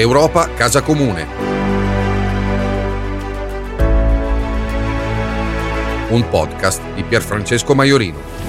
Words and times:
Europa 0.00 0.48
Casa 0.54 0.80
Comune. 0.80 1.26
Un 6.08 6.26
podcast 6.30 6.80
di 6.94 7.02
Pierfrancesco 7.02 7.74
Maiorino. 7.74 8.39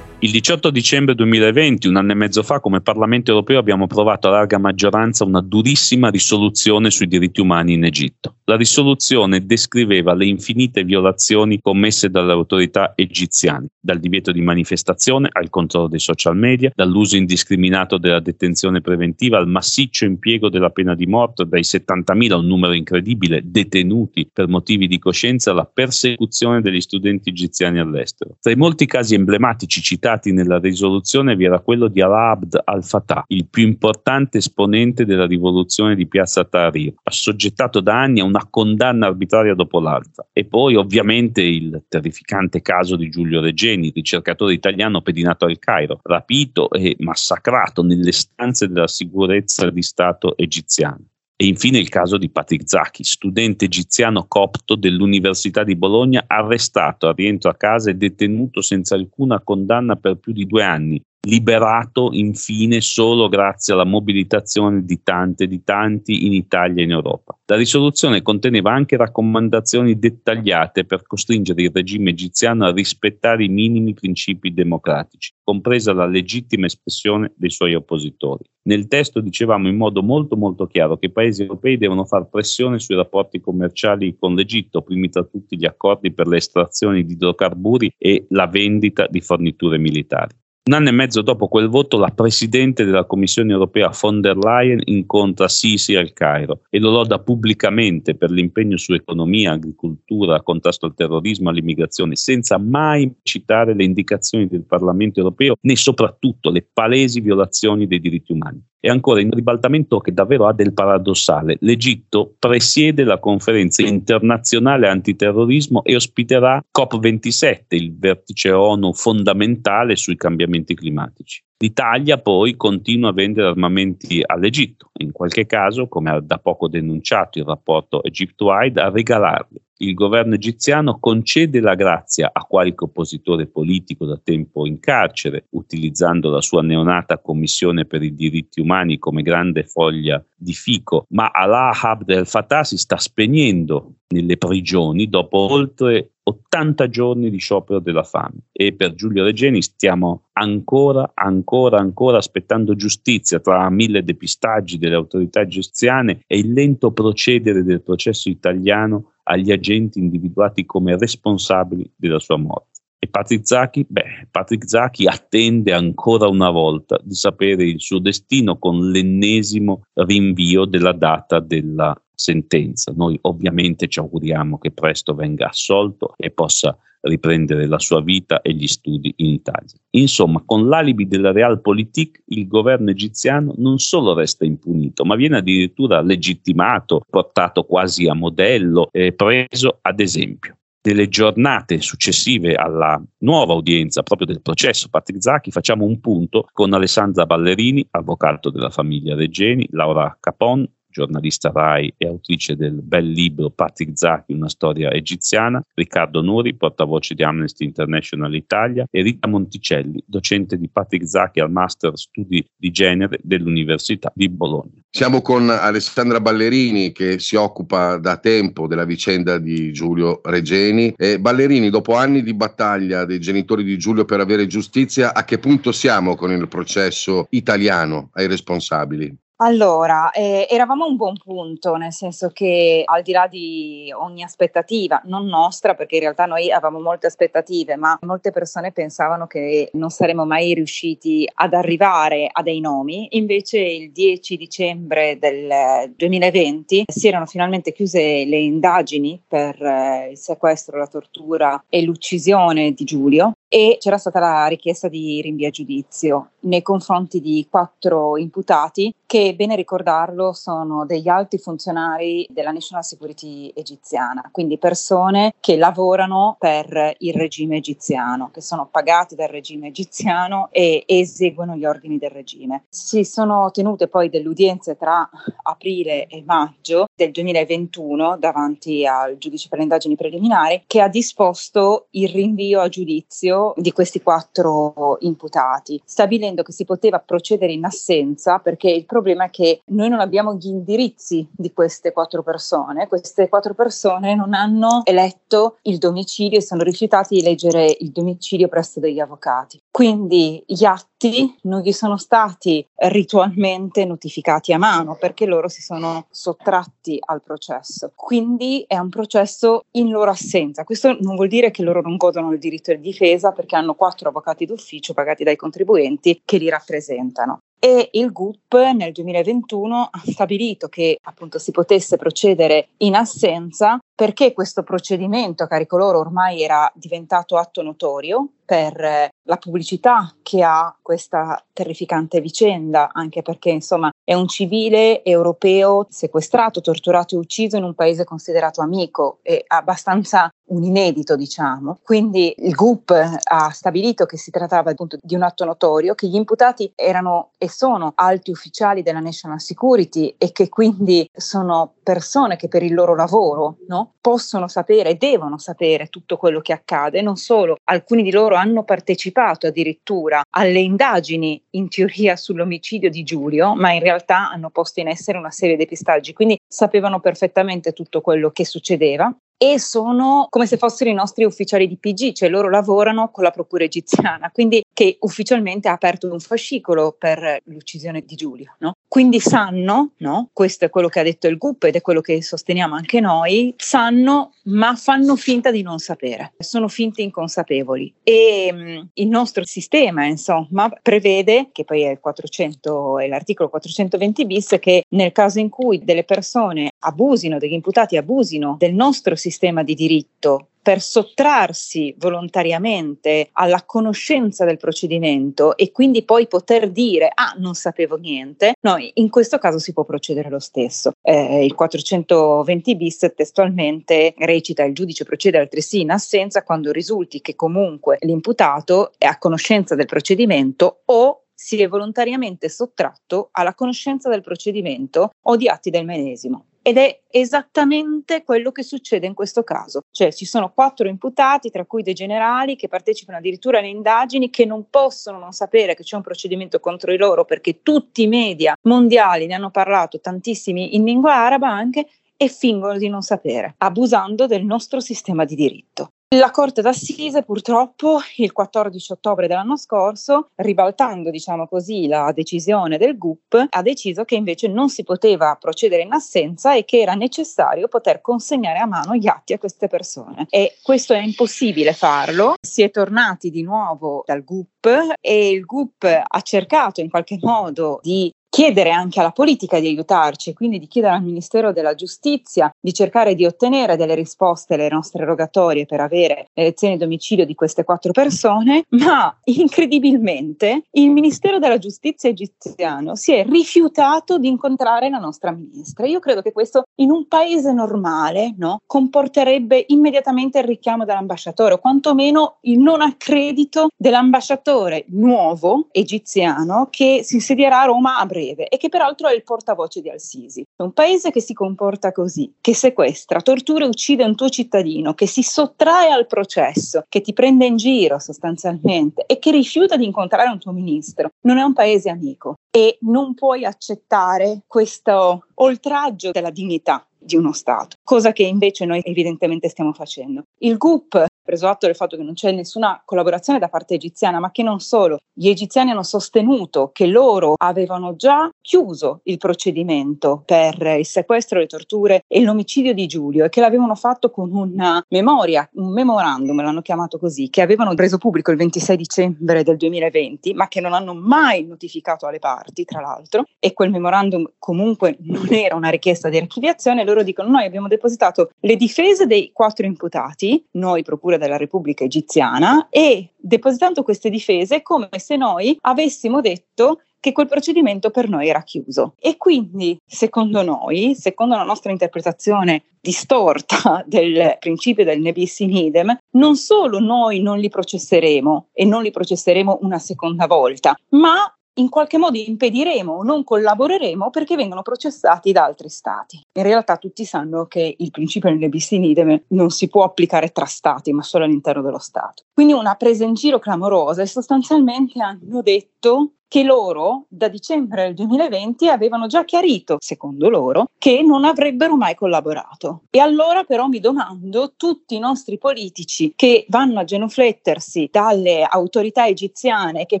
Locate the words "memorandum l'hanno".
535.72-536.62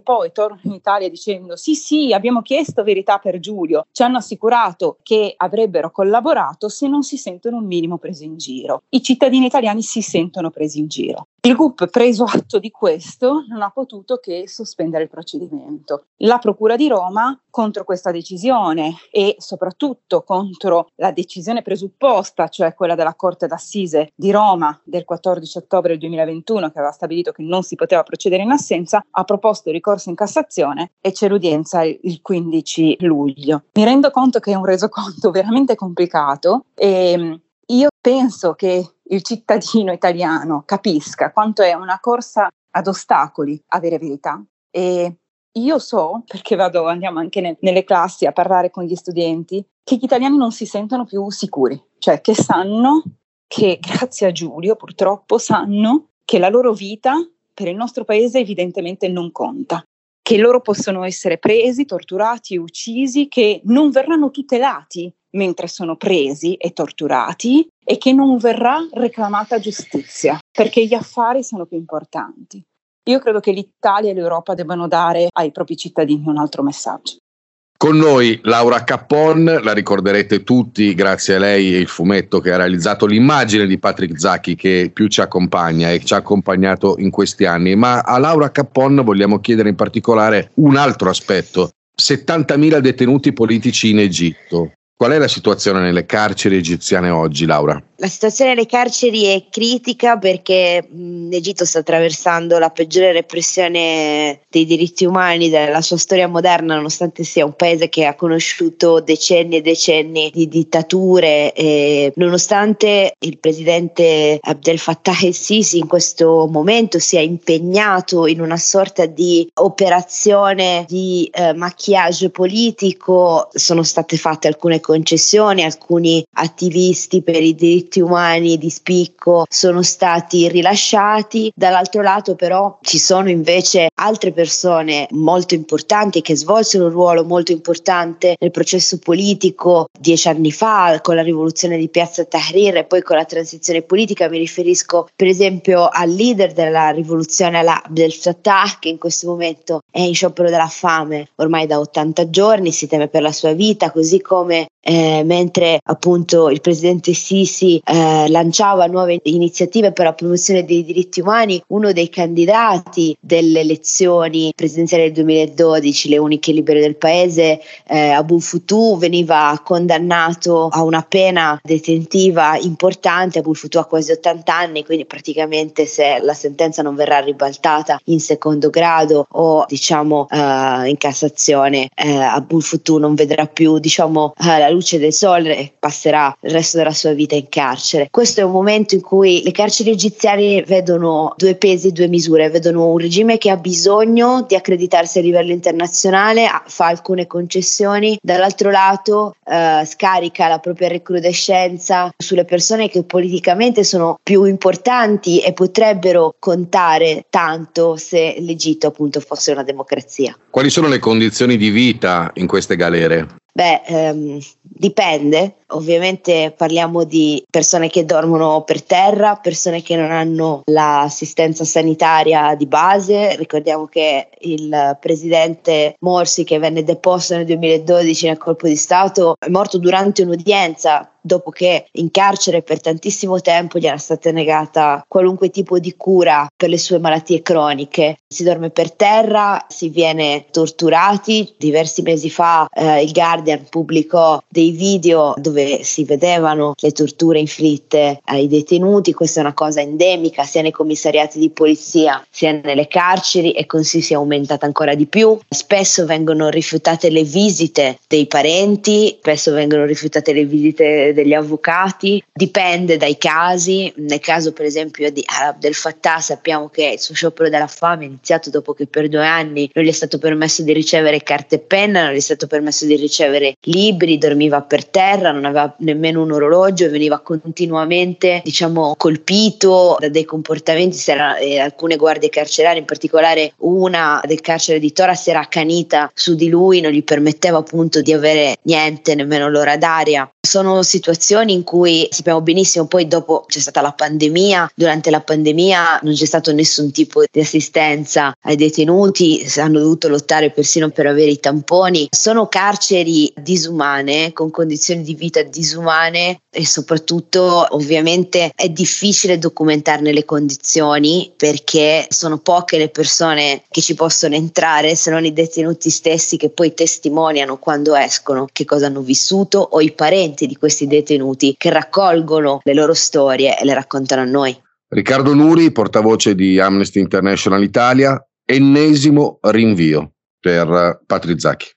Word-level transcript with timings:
poi 0.00 0.32
tornano 0.32 0.62
in 0.62 0.72
Italia 0.72 1.10
dicendo 1.10 1.54
sì 1.54 1.74
sì 1.74 2.14
abbiamo 2.14 2.40
chiesto 2.40 2.82
verità 2.82 3.18
per 3.18 3.38
Giulio, 3.38 3.84
ci 3.92 4.02
hanno 4.02 4.16
assicurato 4.16 4.96
che 5.02 5.34
avrebbero 5.36 5.90
collaborato 5.90 6.70
se 6.70 6.88
non 6.88 7.02
si 7.02 7.18
sentono 7.18 7.58
un 7.58 7.66
minimo 7.66 7.98
presi 7.98 8.24
in 8.24 8.38
giro. 8.38 8.84
I 8.88 9.02
cittadini 9.02 9.44
italiani 9.44 9.82
si 9.82 10.00
sentono 10.00 10.48
presi 10.48 10.78
in 10.78 10.88
giro. 10.88 11.26
Il 11.44 11.56
GUP, 11.56 11.88
preso 11.88 12.22
atto 12.22 12.60
di 12.60 12.70
questo, 12.70 13.44
non 13.48 13.62
ha 13.62 13.70
potuto 13.70 14.18
che 14.18 14.46
sospendere 14.46 15.02
il 15.02 15.10
procedimento. 15.10 16.04
La 16.24 16.38
Procura 16.38 16.76
di 16.76 16.86
Roma, 16.86 17.36
contro 17.50 17.82
questa 17.82 18.12
decisione 18.12 18.94
e 19.10 19.34
soprattutto 19.38 20.22
contro 20.22 20.86
la 20.94 21.10
decisione 21.10 21.62
presupposta, 21.62 22.46
cioè 22.46 22.74
quella 22.74 22.94
della 22.94 23.16
Corte 23.16 23.48
d'Assise 23.48 24.12
di 24.14 24.30
Roma 24.30 24.80
del 24.84 25.04
14 25.04 25.58
ottobre 25.58 25.98
2021, 25.98 26.70
che 26.70 26.78
aveva 26.78 26.92
stabilito 26.92 27.32
che 27.32 27.42
non 27.42 27.64
si 27.64 27.74
poteva 27.74 28.04
procedere 28.04 28.44
in 28.44 28.52
assenza, 28.52 29.04
ha 29.10 29.24
proposto 29.24 29.68
il 29.68 29.74
ricorso 29.74 30.10
in 30.10 30.14
Cassazione 30.14 30.92
e 31.00 31.10
c'è 31.10 31.28
l'udienza 31.28 31.82
il 31.82 32.20
15 32.22 32.98
luglio. 33.00 33.64
Mi 33.72 33.82
rendo 33.82 34.12
conto 34.12 34.38
che 34.38 34.52
è 34.52 34.54
un 34.54 34.64
resoconto 34.64 35.32
veramente 35.32 35.74
complicato 35.74 36.66
e 36.76 37.40
io 37.66 37.88
penso 38.00 38.54
che 38.54 38.94
il 39.02 39.22
cittadino 39.22 39.90
italiano 39.90 40.62
capisca 40.64 41.32
quanto 41.32 41.62
è 41.62 41.72
una 41.72 41.98
corsa 42.00 42.48
ad 42.70 42.86
ostacoli 42.86 43.60
avere 43.70 43.98
verità. 43.98 44.40
E 44.70 45.16
io 45.54 45.78
so, 45.78 46.22
perché 46.26 46.56
vado, 46.56 46.86
andiamo 46.86 47.18
anche 47.18 47.40
ne, 47.40 47.56
nelle 47.60 47.84
classi 47.84 48.26
a 48.26 48.32
parlare 48.32 48.70
con 48.70 48.84
gli 48.84 48.94
studenti, 48.94 49.64
che 49.84 49.96
gli 49.96 50.04
italiani 50.04 50.36
non 50.36 50.52
si 50.52 50.64
sentono 50.64 51.04
più 51.04 51.28
sicuri, 51.30 51.80
cioè 51.98 52.20
che 52.20 52.34
sanno 52.34 53.02
che 53.46 53.78
grazie 53.82 54.28
a 54.28 54.32
Giulio 54.32 54.76
purtroppo 54.76 55.38
sanno 55.38 56.08
che 56.24 56.38
la 56.38 56.48
loro 56.48 56.72
vita 56.72 57.14
per 57.52 57.68
il 57.68 57.76
nostro 57.76 58.04
paese 58.04 58.38
evidentemente 58.38 59.08
non 59.08 59.30
conta, 59.30 59.84
che 60.22 60.38
loro 60.38 60.60
possono 60.60 61.04
essere 61.04 61.36
presi, 61.36 61.84
torturati, 61.84 62.56
uccisi, 62.56 63.28
che 63.28 63.60
non 63.64 63.90
verranno 63.90 64.30
tutelati 64.30 65.12
mentre 65.34 65.66
sono 65.66 65.96
presi 65.96 66.54
e 66.54 66.72
torturati 66.72 67.66
e 67.84 67.98
che 67.98 68.12
non 68.12 68.36
verrà 68.38 68.86
reclamata 68.92 69.58
giustizia, 69.58 70.38
perché 70.50 70.86
gli 70.86 70.94
affari 70.94 71.42
sono 71.42 71.66
più 71.66 71.76
importanti. 71.76 72.62
Io 73.04 73.18
credo 73.18 73.40
che 73.40 73.50
l'Italia 73.50 74.10
e 74.10 74.14
l'Europa 74.14 74.54
debbano 74.54 74.86
dare 74.86 75.26
ai 75.32 75.50
propri 75.50 75.76
cittadini 75.76 76.22
un 76.26 76.38
altro 76.38 76.62
messaggio. 76.62 77.16
Con 77.76 77.96
noi 77.96 78.38
Laura 78.44 78.84
Cappon, 78.84 79.58
la 79.60 79.72
ricorderete 79.72 80.44
tutti 80.44 80.94
grazie 80.94 81.34
a 81.34 81.38
lei 81.40 81.74
e 81.74 81.78
il 81.78 81.88
fumetto 81.88 82.38
che 82.38 82.52
ha 82.52 82.56
realizzato 82.56 83.06
l'immagine 83.06 83.66
di 83.66 83.76
Patrick 83.80 84.20
Zacchi 84.20 84.54
che 84.54 84.92
più 84.94 85.08
ci 85.08 85.20
accompagna 85.20 85.90
e 85.90 85.98
ci 86.04 86.14
ha 86.14 86.18
accompagnato 86.18 86.94
in 86.98 87.10
questi 87.10 87.44
anni, 87.44 87.74
ma 87.74 87.98
a 88.02 88.18
Laura 88.18 88.52
Cappon 88.52 89.02
vogliamo 89.02 89.40
chiedere 89.40 89.68
in 89.68 89.74
particolare 89.74 90.52
un 90.54 90.76
altro 90.76 91.10
aspetto. 91.10 91.70
70.000 92.00 92.78
detenuti 92.78 93.32
politici 93.32 93.90
in 93.90 93.98
Egitto. 93.98 94.74
Qual 94.94 95.10
è 95.10 95.18
la 95.18 95.26
situazione 95.26 95.80
nelle 95.80 96.06
carceri 96.06 96.56
egiziane 96.56 97.10
oggi, 97.10 97.46
Laura? 97.46 97.82
La 98.02 98.08
situazione 98.08 98.54
nelle 98.54 98.66
carceri 98.66 99.26
è 99.26 99.44
critica 99.48 100.18
perché 100.18 100.84
l'Egitto 100.90 101.64
sta 101.64 101.78
attraversando 101.78 102.58
la 102.58 102.70
peggiore 102.70 103.12
repressione 103.12 104.40
dei 104.50 104.64
diritti 104.64 105.04
umani 105.04 105.48
della 105.48 105.80
sua 105.82 105.98
storia 105.98 106.26
moderna, 106.26 106.74
nonostante 106.74 107.22
sia 107.22 107.44
un 107.44 107.54
paese 107.54 107.88
che 107.88 108.04
ha 108.04 108.16
conosciuto 108.16 108.98
decenni 108.98 109.58
e 109.58 109.60
decenni 109.60 110.32
di 110.34 110.48
dittature 110.48 111.52
e 111.52 112.12
nonostante 112.16 113.14
il 113.20 113.38
presidente 113.38 114.40
Abdel 114.42 114.80
Fattah 114.80 115.20
el-Sisi 115.22 115.78
in 115.78 115.86
questo 115.86 116.48
momento 116.50 116.98
sia 116.98 117.20
impegnato 117.20 118.26
in 118.26 118.40
una 118.40 118.56
sorta 118.56 119.06
di 119.06 119.48
operazione 119.60 120.86
di 120.88 121.30
eh, 121.32 121.52
maquillage 121.52 122.30
politico, 122.30 123.48
sono 123.52 123.84
state 123.84 124.16
fatte 124.16 124.48
alcune 124.48 124.80
concessioni, 124.80 125.62
alcuni 125.62 126.26
attivisti 126.32 127.22
per 127.22 127.40
i 127.40 127.54
diritti 127.54 127.90
diritti 127.92 128.00
umani 128.00 128.56
di 128.56 128.70
spicco 128.70 129.44
sono 129.48 129.82
stati 129.82 130.48
rilasciati, 130.48 131.52
dall'altro 131.54 132.00
lato 132.00 132.34
però 132.34 132.78
ci 132.80 132.98
sono 132.98 133.28
invece 133.28 133.88
altre 133.94 134.32
persone 134.32 135.06
molto 135.10 135.54
importanti 135.54 136.22
che 136.22 136.36
svolsero 136.36 136.86
un 136.86 136.90
ruolo 136.90 137.24
molto 137.24 137.52
importante 137.52 138.36
nel 138.40 138.50
processo 138.50 138.98
politico 138.98 139.88
dieci 139.98 140.28
anni 140.28 140.50
fa 140.50 141.00
con 141.02 141.16
la 141.16 141.22
rivoluzione 141.22 141.76
di 141.76 141.88
Piazza 141.88 142.24
Tahrir 142.24 142.78
e 142.78 142.84
poi 142.84 143.02
con 143.02 143.16
la 143.16 143.24
transizione 143.24 143.82
politica, 143.82 144.28
mi 144.28 144.38
riferisco 144.38 145.08
per 145.14 145.26
esempio 145.26 145.88
al 145.88 146.10
leader 146.10 146.52
della 146.52 146.90
rivoluzione 146.90 147.58
Abdel 147.58 148.12
Fattah 148.12 148.76
che 148.78 148.88
in 148.88 148.98
questo 148.98 149.28
momento 149.28 149.80
è 149.90 150.00
in 150.00 150.14
sciopero 150.14 150.48
della 150.48 150.68
fame 150.68 151.28
ormai 151.36 151.66
da 151.66 151.78
80 151.78 152.30
giorni, 152.30 152.72
si 152.72 152.86
teme 152.86 153.08
per 153.08 153.22
la 153.22 153.32
sua 153.32 153.52
vita, 153.52 153.90
così 153.90 154.20
come 154.20 154.68
eh, 154.82 155.22
mentre 155.24 155.78
appunto 155.82 156.50
il 156.50 156.60
presidente 156.60 157.12
Sisi 157.12 157.80
eh, 157.84 158.28
lanciava 158.28 158.86
nuove 158.86 159.20
iniziative 159.24 159.92
per 159.92 160.06
la 160.06 160.12
promozione 160.12 160.64
dei 160.64 160.84
diritti 160.84 161.20
umani, 161.20 161.62
uno 161.68 161.92
dei 161.92 162.08
candidati 162.08 163.16
delle 163.20 163.60
elezioni 163.60 164.52
presidenziali 164.54 165.04
del 165.04 165.12
2012, 165.24 166.08
le 166.08 166.18
uniche 166.18 166.52
libere 166.52 166.80
del 166.80 166.96
paese, 166.96 167.60
eh, 167.86 168.10
Abu 168.10 168.40
Futu, 168.40 168.98
veniva 168.98 169.60
condannato 169.64 170.68
a 170.68 170.82
una 170.82 171.02
pena 171.02 171.58
detentiva 171.62 172.56
importante, 172.58 173.38
Abu 173.38 173.54
Futu 173.54 173.78
ha 173.78 173.84
quasi 173.84 174.12
80 174.12 174.54
anni, 174.54 174.84
quindi 174.84 175.04
praticamente 175.04 175.86
se 175.86 176.18
la 176.20 176.34
sentenza 176.34 176.82
non 176.82 176.94
verrà 176.94 177.18
ribaltata 177.20 178.00
in 178.04 178.20
secondo 178.20 178.70
grado 178.70 179.26
o 179.30 179.64
diciamo 179.68 180.26
eh, 180.30 180.88
in 180.88 180.96
Cassazione, 180.98 181.88
eh, 181.94 182.16
Abu 182.16 182.60
Futu 182.60 182.98
non 182.98 183.14
vedrà 183.14 183.46
più 183.46 183.78
diciamo 183.78 184.34
eh, 184.38 184.58
la 184.58 184.68
luce 184.68 184.98
del 184.98 185.12
sole 185.12 185.56
e 185.56 185.72
passerà 185.78 186.36
il 186.40 186.50
resto 186.50 186.78
della 186.78 186.92
sua 186.92 187.12
vita 187.12 187.34
in 187.34 187.48
carcere. 187.48 187.61
Questo 188.10 188.40
è 188.40 188.44
un 188.44 188.50
momento 188.50 188.94
in 188.94 189.00
cui 189.00 189.42
le 189.42 189.52
carceri 189.52 189.90
egiziane 189.90 190.62
vedono 190.62 191.34
due 191.36 191.54
pesi, 191.54 191.92
due 191.92 192.08
misure, 192.08 192.50
vedono 192.50 192.88
un 192.88 192.98
regime 192.98 193.38
che 193.38 193.50
ha 193.50 193.56
bisogno 193.56 194.44
di 194.46 194.54
accreditarsi 194.54 195.18
a 195.18 195.22
livello 195.22 195.52
internazionale, 195.52 196.48
fa 196.66 196.86
alcune 196.86 197.26
concessioni, 197.26 198.18
dall'altro 198.20 198.70
lato 198.70 199.36
eh, 199.44 199.84
scarica 199.86 200.48
la 200.48 200.58
propria 200.58 200.88
recrudescenza 200.88 202.12
sulle 202.16 202.44
persone 202.44 202.88
che 202.88 203.04
politicamente 203.04 203.84
sono 203.84 204.18
più 204.22 204.44
importanti 204.44 205.40
e 205.40 205.52
potrebbero 205.52 206.34
contare 206.38 207.26
tanto 207.30 207.96
se 207.96 208.36
l'Egitto 208.38 208.88
appunto 208.88 209.20
fosse 209.20 209.52
una 209.52 209.62
democrazia. 209.62 210.36
Quali 210.50 210.70
sono 210.70 210.88
le 210.88 210.98
condizioni 210.98 211.56
di 211.56 211.70
vita 211.70 212.30
in 212.34 212.46
queste 212.46 212.76
galere? 212.76 213.40
Beh, 213.54 213.82
ehm, 213.84 214.38
dipende, 214.62 215.56
ovviamente 215.68 216.54
parliamo 216.56 217.04
di 217.04 217.44
persone 217.50 217.88
che 217.90 218.06
dormono 218.06 218.64
per 218.64 218.82
terra, 218.82 219.36
persone 219.36 219.82
che 219.82 219.94
non 219.94 220.10
hanno 220.10 220.62
l'assistenza 220.64 221.62
sanitaria 221.64 222.54
di 222.54 222.66
base, 222.66 223.36
ricordiamo 223.36 223.84
che 223.86 224.30
il 224.40 224.96
presidente 224.98 225.96
Morsi 226.00 226.44
che 226.44 226.58
venne 226.58 226.82
deposto 226.82 227.36
nel 227.36 227.44
2012 227.44 228.26
nel 228.26 228.38
colpo 228.38 228.66
di 228.66 228.76
Stato 228.76 229.34
è 229.38 229.48
morto 229.50 229.76
durante 229.76 230.22
un'udienza 230.22 231.11
dopo 231.22 231.50
che 231.50 231.86
in 231.92 232.10
carcere 232.10 232.62
per 232.62 232.80
tantissimo 232.80 233.40
tempo 233.40 233.78
gli 233.78 233.86
era 233.86 233.96
stata 233.96 234.30
negata 234.30 235.04
qualunque 235.08 235.50
tipo 235.50 235.78
di 235.78 235.94
cura 235.96 236.46
per 236.54 236.68
le 236.68 236.78
sue 236.78 236.98
malattie 236.98 237.42
croniche. 237.42 238.18
Si 238.26 238.42
dorme 238.42 238.70
per 238.70 238.92
terra, 238.92 239.64
si 239.68 239.88
viene 239.88 240.46
torturati. 240.50 241.54
Diversi 241.56 242.02
mesi 242.02 242.28
fa 242.28 242.68
eh, 242.72 243.02
il 243.02 243.12
Guardian 243.12 243.66
pubblicò 243.68 244.42
dei 244.48 244.70
video 244.70 245.34
dove 245.36 245.82
si 245.84 246.04
vedevano 246.04 246.74
le 246.76 246.92
torture 246.92 247.38
inflitte 247.38 248.20
ai 248.24 248.48
detenuti. 248.48 249.12
Questa 249.12 249.40
è 249.40 249.42
una 249.42 249.54
cosa 249.54 249.80
endemica 249.80 250.44
sia 250.44 250.62
nei 250.62 250.70
commissariati 250.70 251.38
di 251.38 251.50
polizia 251.50 252.24
sia 252.30 252.52
nelle 252.52 252.88
carceri 252.88 253.52
e 253.52 253.66
così 253.66 254.00
si 254.00 254.12
è 254.12 254.16
aumentata 254.16 254.66
ancora 254.66 254.94
di 254.94 255.06
più. 255.06 255.38
Spesso 255.48 256.04
vengono 256.06 256.48
rifiutate 256.48 257.10
le 257.10 257.22
visite 257.22 257.98
dei 258.08 258.26
parenti, 258.26 259.16
spesso 259.20 259.52
vengono 259.52 259.84
rifiutate 259.84 260.32
le 260.32 260.44
visite 260.44 261.11
degli 261.12 261.34
avvocati, 261.34 262.22
dipende 262.32 262.96
dai 262.96 263.18
casi. 263.18 263.92
Nel 263.96 264.20
caso 264.20 264.52
per 264.52 264.66
esempio 264.66 265.10
di 265.10 265.24
Abdel 265.26 265.74
Fattah 265.74 266.20
sappiamo 266.20 266.68
che 266.68 266.92
il 266.94 267.00
suo 267.00 267.14
sciopero 267.14 267.48
della 267.48 267.66
fame 267.66 268.04
è 268.04 268.06
iniziato 268.06 268.50
dopo 268.50 268.72
che 268.72 268.86
per 268.86 269.08
due 269.08 269.26
anni 269.26 269.70
non 269.74 269.84
gli 269.84 269.88
è 269.88 269.92
stato 269.92 270.18
permesso 270.18 270.62
di 270.62 270.72
ricevere 270.72 271.22
carte 271.22 271.56
e 271.56 271.58
penna, 271.58 272.04
non 272.04 272.12
gli 272.12 272.18
è 272.18 272.20
stato 272.20 272.46
permesso 272.46 272.86
di 272.86 272.96
ricevere 272.96 273.56
libri, 273.62 274.18
dormiva 274.18 274.62
per 274.62 274.84
terra, 274.86 275.32
non 275.32 275.44
aveva 275.44 275.74
nemmeno 275.78 276.22
un 276.22 276.32
orologio 276.32 276.90
veniva 276.92 277.18
continuamente 277.20 278.40
diciamo 278.44 278.94
colpito 278.96 279.96
da 279.98 280.08
dei 280.08 280.24
comportamenti, 280.24 280.98
era, 281.10 281.36
eh, 281.38 281.58
alcune 281.58 281.96
guardie 281.96 282.28
carcerarie, 282.28 282.80
in 282.80 282.84
particolare 282.84 283.54
una 283.58 284.20
del 284.24 284.40
carcere 284.40 284.78
di 284.78 284.92
Tora 284.92 285.14
si 285.14 285.30
era 285.30 285.40
accanita 285.40 286.10
su 286.14 286.34
di 286.36 286.48
lui, 286.48 286.80
non 286.80 286.92
gli 286.92 287.02
permetteva 287.02 287.58
appunto 287.58 288.00
di 288.00 288.12
avere 288.12 288.58
niente, 288.62 289.14
nemmeno 289.14 289.48
l'ora 289.48 289.76
d'aria. 289.76 290.30
Sono 290.40 290.82
situazioni 290.82 291.01
in 291.52 291.62
cui 291.64 292.06
sappiamo 292.10 292.40
benissimo, 292.40 292.86
poi 292.86 293.08
dopo 293.08 293.44
c'è 293.46 293.58
stata 293.58 293.80
la 293.80 293.92
pandemia, 293.92 294.72
durante 294.74 295.10
la 295.10 295.20
pandemia 295.20 296.00
non 296.02 296.14
c'è 296.14 296.24
stato 296.24 296.52
nessun 296.52 296.92
tipo 296.92 297.22
di 297.30 297.40
assistenza 297.40 298.34
ai 298.42 298.56
detenuti, 298.56 299.44
hanno 299.56 299.80
dovuto 299.80 300.08
lottare 300.08 300.50
persino 300.50 300.90
per 300.90 301.06
avere 301.06 301.30
i 301.30 301.40
tamponi. 301.40 302.08
Sono 302.10 302.48
carceri 302.48 303.32
disumane, 303.36 304.32
con 304.32 304.50
condizioni 304.50 305.02
di 305.02 305.14
vita 305.14 305.42
disumane 305.42 306.40
e 306.54 306.66
soprattutto 306.66 307.66
ovviamente 307.70 308.52
è 308.54 308.68
difficile 308.68 309.38
documentarne 309.38 310.12
le 310.12 310.26
condizioni 310.26 311.32
perché 311.34 312.06
sono 312.10 312.38
poche 312.38 312.76
le 312.76 312.90
persone 312.90 313.62
che 313.70 313.80
ci 313.80 313.94
possono 313.94 314.34
entrare 314.34 314.94
se 314.94 315.10
non 315.10 315.24
i 315.24 315.32
detenuti 315.32 315.88
stessi 315.88 316.36
che 316.36 316.50
poi 316.50 316.74
testimoniano 316.74 317.56
quando 317.56 317.96
escono 317.96 318.46
che 318.52 318.66
cosa 318.66 318.86
hanno 318.86 319.00
vissuto 319.00 319.58
o 319.58 319.80
i 319.80 319.92
parenti 319.92 320.46
di 320.46 320.56
questi 320.56 320.86
detenuti 320.96 321.54
che 321.56 321.70
raccolgono 321.70 322.60
le 322.62 322.74
loro 322.74 322.94
storie 322.94 323.58
e 323.58 323.64
le 323.64 323.74
raccontano 323.74 324.22
a 324.22 324.24
noi. 324.24 324.56
Riccardo 324.88 325.34
Nuri, 325.34 325.72
portavoce 325.72 326.34
di 326.34 326.60
Amnesty 326.60 327.00
International 327.00 327.62
Italia, 327.62 328.22
ennesimo 328.44 329.38
rinvio 329.40 330.12
per 330.38 331.00
Patrick 331.06 331.40
Zacchi 331.40 331.70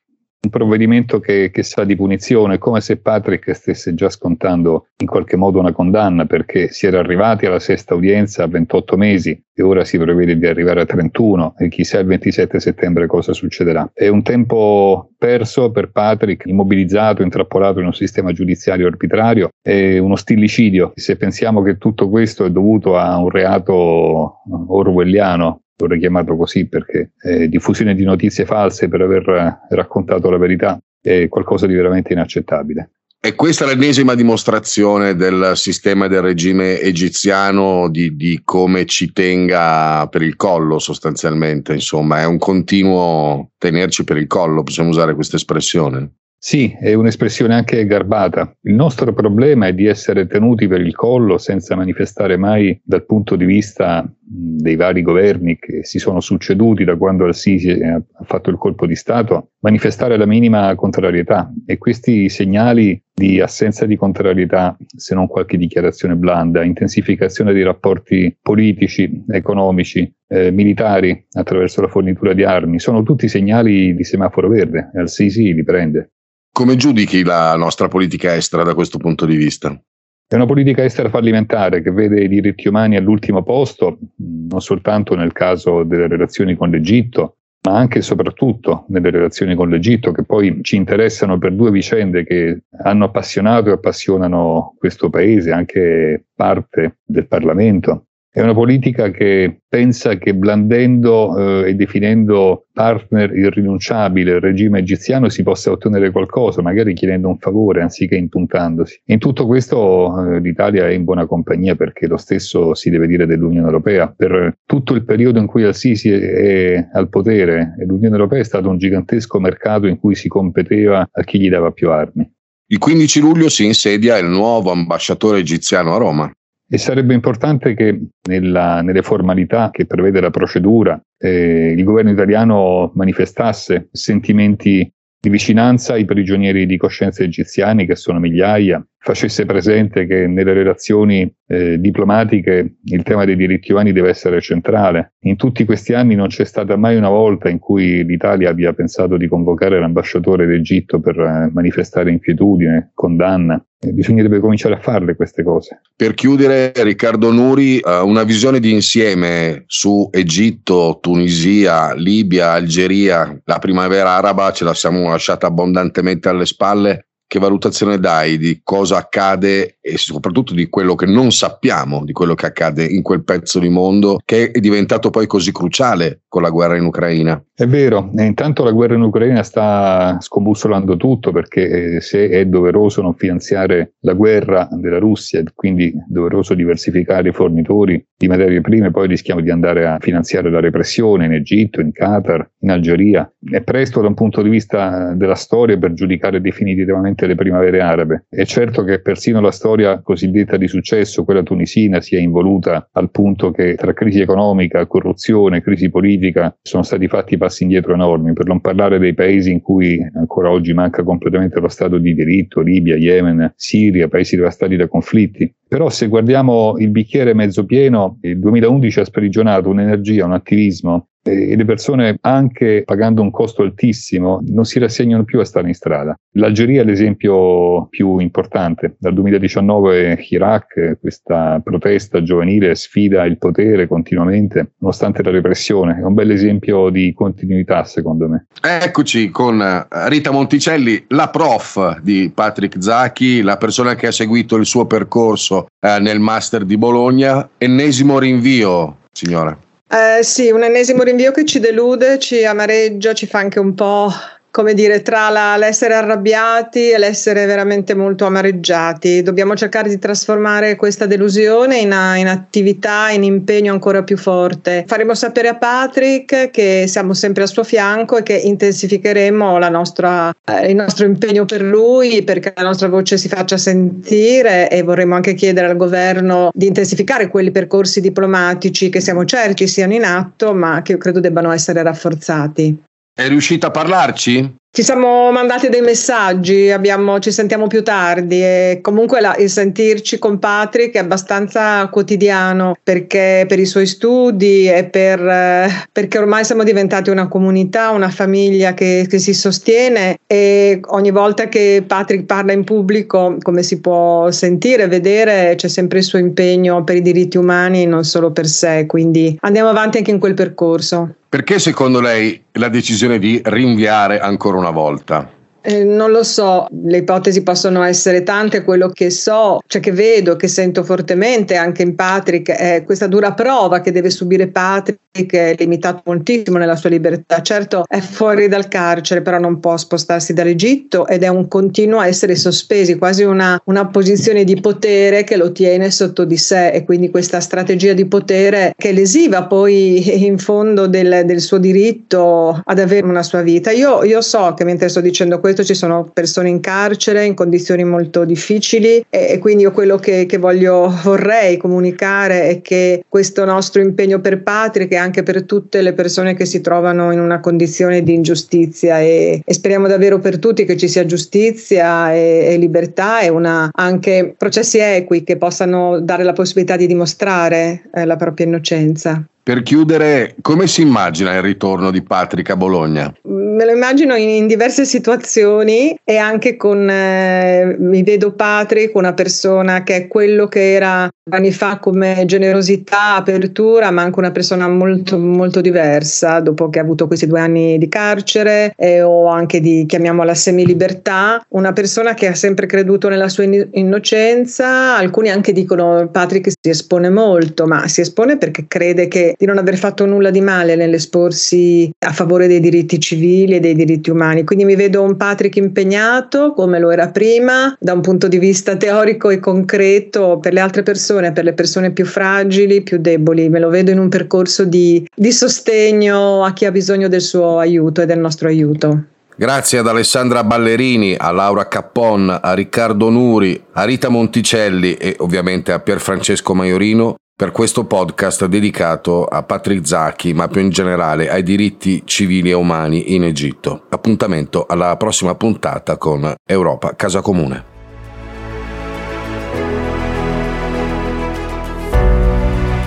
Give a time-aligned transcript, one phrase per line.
[0.46, 5.36] un provvedimento che, che, sa di punizione, come se Patrick stesse già scontando in qualche
[5.36, 9.84] modo una condanna, perché si era arrivati alla sesta udienza a 28 mesi e ora
[9.84, 13.90] si prevede di arrivare a 31 e chissà il 27 settembre cosa succederà.
[13.94, 20.16] È un tempo perso per Patrick, immobilizzato, intrappolato in un sistema giudiziario arbitrario, è uno
[20.16, 20.92] stillicidio.
[20.96, 27.12] Se pensiamo che tutto questo è dovuto a un reato orwelliano, vorrei chiamarlo così perché
[27.22, 32.14] eh, diffusione di notizie false per aver eh, raccontato la verità è qualcosa di veramente
[32.14, 32.90] inaccettabile.
[33.26, 40.08] E questa è l'ennesima dimostrazione del sistema del regime egiziano di, di, come ci tenga
[40.12, 45.38] per il collo sostanzialmente, insomma, è un continuo tenerci per il collo, possiamo usare questa
[45.38, 46.18] espressione.
[46.48, 48.56] Sì, è un'espressione anche garbata.
[48.62, 53.36] Il nostro problema è di essere tenuti per il collo senza manifestare mai dal punto
[53.36, 58.58] di vista dei vari governi che si sono succeduti da quando Al-Sisi ha fatto il
[58.58, 65.16] colpo di Stato, manifestare la minima contrarietà e questi segnali di assenza di contrarietà, se
[65.16, 72.44] non qualche dichiarazione blanda, intensificazione dei rapporti politici, economici, eh, militari attraverso la fornitura di
[72.44, 76.12] armi, sono tutti segnali di semaforo verde e Al-Sisi li prende.
[76.56, 79.78] Come giudichi la nostra politica estera da questo punto di vista?
[80.26, 85.34] È una politica estera fallimentare che vede i diritti umani all'ultimo posto, non soltanto nel
[85.34, 90.60] caso delle relazioni con l'Egitto, ma anche e soprattutto nelle relazioni con l'Egitto, che poi
[90.62, 97.28] ci interessano per due vicende che hanno appassionato e appassionano questo paese, anche parte del
[97.28, 98.06] Parlamento.
[98.36, 105.30] È una politica che pensa che blandendo eh, e definendo partner irrinunciabile il regime egiziano
[105.30, 109.04] si possa ottenere qualcosa, magari chiedendo un favore anziché impuntandosi.
[109.06, 113.26] In tutto questo eh, l'Italia è in buona compagnia perché lo stesso si deve dire
[113.26, 114.14] dell'Unione Europea.
[114.14, 118.78] Per tutto il periodo in cui Al-Sisi è al potere, l'Unione Europea è stato un
[118.78, 122.30] gigantesco mercato in cui si competeva a chi gli dava più armi.
[122.68, 126.30] Il 15 luglio si insedia il nuovo ambasciatore egiziano a Roma.
[126.68, 132.92] E sarebbe importante che nella, nelle formalità che prevede la procedura eh, il governo italiano
[132.96, 140.26] manifestasse sentimenti di vicinanza ai prigionieri di coscienza egiziani, che sono migliaia, facesse presente che
[140.26, 145.14] nelle relazioni eh, diplomatiche il tema dei diritti umani deve essere centrale.
[145.26, 149.16] In tutti questi anni non c'è stata mai una volta in cui l'Italia abbia pensato
[149.16, 153.64] di convocare l'ambasciatore d'Egitto per eh, manifestare inquietudine, condanna.
[153.80, 155.82] Eh, bisognerebbe cominciare a farle queste cose.
[155.96, 163.60] Per chiudere, Riccardo Nuri, uh, una visione di insieme su Egitto, Tunisia, Libia, Algeria, la
[163.60, 169.78] primavera araba ce la siamo lasciata abbondantemente alle spalle che valutazione dai di cosa accade
[169.82, 173.70] e soprattutto di quello che non sappiamo di quello che accade in quel pezzo di
[173.70, 177.42] mondo che è diventato poi così cruciale con la guerra in Ucraina.
[177.56, 182.46] È vero, e intanto la guerra in Ucraina sta scombussolando tutto perché eh, se è
[182.46, 188.92] doveroso non finanziare la guerra della Russia quindi doveroso diversificare i fornitori di materie prime,
[188.92, 193.32] poi rischiamo di andare a finanziare la repressione in Egitto, in Qatar, in Algeria.
[193.42, 198.26] È presto da un punto di vista della storia per giudicare definitivamente le primavere arabe.
[198.28, 203.52] È certo che persino la storia cosiddetta di successo, quella tunisina, sia involuta al punto
[203.52, 206.24] che tra crisi economica, corruzione, crisi politica
[206.62, 210.74] sono stati fatti passi indietro enormi, per non parlare dei paesi in cui ancora oggi
[210.74, 215.54] manca completamente lo Stato di diritto, Libia, Yemen, Siria, paesi devastati da conflitti.
[215.68, 221.56] Però se guardiamo il bicchiere mezzo pieno, il 2011 ha sprigionato un'energia, un attivismo e
[221.56, 226.16] le persone anche pagando un costo altissimo non si rassegnano più a stare in strada.
[226.34, 228.96] L'Algeria è l'esempio più importante.
[229.00, 235.98] Dal 2019 Iraq, questa protesta giovanile sfida il potere continuamente, nonostante la repressione.
[235.98, 238.46] È un bel esempio di continuità, secondo me.
[238.62, 244.58] Eccoci con eh, Rita Monticelli, la prof di Patrick Zacchi, la persona che ha seguito
[244.58, 247.50] il suo percorso eh, nel Master di Bologna.
[247.58, 249.58] Ennesimo rinvio, signora.
[249.88, 254.10] Eh, sì, un ennesimo rinvio che ci delude, ci amareggia, ci fa anche un po'
[254.56, 259.22] come dire, tra la, l'essere arrabbiati e l'essere veramente molto amareggiati.
[259.22, 264.86] Dobbiamo cercare di trasformare questa delusione in, in, attività, in impegno ancora più forte.
[264.88, 270.70] Faremo sapere a Patrick che siamo sempre al suo fianco e che intensificheremo nostra, eh,
[270.70, 275.34] il nostro impegno per lui perché la nostra voce si faccia sentire e vorremmo anche
[275.34, 280.82] chiedere al governo di intensificare quelli percorsi diplomatici che siamo certi siano in atto ma
[280.82, 282.94] che io credo debbano essere rafforzati.
[283.18, 284.56] È riuscita a parlarci?
[284.76, 290.20] Ci siamo mandati dei messaggi, abbiamo, ci sentiamo più tardi e comunque la, il sentirci
[290.20, 296.44] con Patrick è abbastanza quotidiano perché per i suoi studi e per, eh, perché ormai
[296.44, 302.26] siamo diventati una comunità, una famiglia che, che, si sostiene e ogni volta che Patrick
[302.26, 306.98] parla in pubblico, come si può sentire e vedere, c'è sempre il suo impegno per
[306.98, 311.16] i diritti umani, non solo per sé, quindi andiamo avanti anche in quel percorso.
[311.36, 315.35] Perché secondo lei la decisione di rinviare ancora una volta?
[315.68, 320.36] Eh, non lo so, le ipotesi possono essere tante, quello che so, cioè che vedo,
[320.36, 325.56] che sento fortemente anche in Patrick, è questa dura prova che deve subire Patrick, è
[325.58, 327.42] limitato moltissimo nella sua libertà.
[327.42, 332.08] Certo è fuori dal carcere, però non può spostarsi dall'Egitto ed è un continuo a
[332.08, 336.84] essere sospesi, quasi una, una posizione di potere che lo tiene sotto di sé e
[336.84, 342.80] quindi questa strategia di potere che lesiva poi in fondo del, del suo diritto ad
[342.80, 343.72] avere una sua vita.
[343.72, 347.84] Io, io so che mentre sto dicendo questo, ci sono persone in carcere in condizioni
[347.84, 353.46] molto difficili e, e quindi io quello che, che, voglio, vorrei comunicare è che questo
[353.46, 357.40] nostro impegno per Patrick è anche per tutte le persone che si trovano in una
[357.40, 362.58] condizione di ingiustizia e, e speriamo davvero per tutti che ci sia giustizia e, e
[362.58, 368.16] libertà e una, anche processi equi che possano dare la possibilità di dimostrare eh, la
[368.16, 369.26] propria innocenza.
[369.46, 373.14] Per chiudere, come si immagina il ritorno di Patrick a Bologna?
[373.26, 379.84] Me lo immagino in, diverse situazioni e anche con, eh, mi vedo Patrick, una persona
[379.84, 385.18] che è quello che era anni fa come generosità, apertura, ma anche una persona molto,
[385.18, 389.86] molto diversa dopo che ha avuto questi due anni di carcere eh, o anche di,
[389.88, 391.44] chiamiamola, semilibertà.
[391.50, 394.98] Una persona che ha sempre creduto nella sua innocenza.
[394.98, 399.58] Alcuni anche dicono Patrick si espone molto, ma si espone perché crede che di non
[399.58, 404.44] aver fatto nulla di male nell'esporsi a favore dei diritti civili e dei diritti umani.
[404.44, 408.76] Quindi mi vedo un Patrick impegnato come lo era prima, da un punto di vista
[408.76, 413.50] teorico e concreto per le altre persone per le persone più fragili, più deboli.
[413.50, 417.60] Me lo vedo in un percorso di, di sostegno a chi ha bisogno del suo
[417.60, 419.04] aiuto e del nostro aiuto.
[419.38, 425.74] Grazie ad Alessandra Ballerini, a Laura Cappon, a Riccardo Nuri, a Rita Monticelli e ovviamente
[425.74, 431.44] a Pierfrancesco Maiorino per questo podcast dedicato a Patrick Zacchi, ma più in generale ai
[431.44, 433.88] diritti civili e umani in Egitto.
[433.90, 437.74] Appuntamento alla prossima puntata con Europa Casa Comune.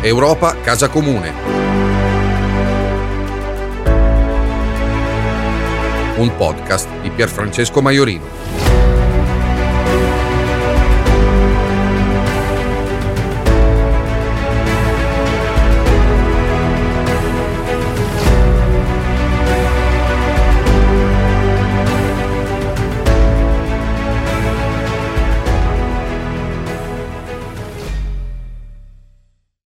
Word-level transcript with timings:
Europa 0.00 0.56
Casa 0.62 0.88
Comune. 0.88 1.32
Un 6.16 6.34
podcast 6.38 6.88
di 7.02 7.10
Pierfrancesco 7.10 7.82
Maiorino. 7.82 8.47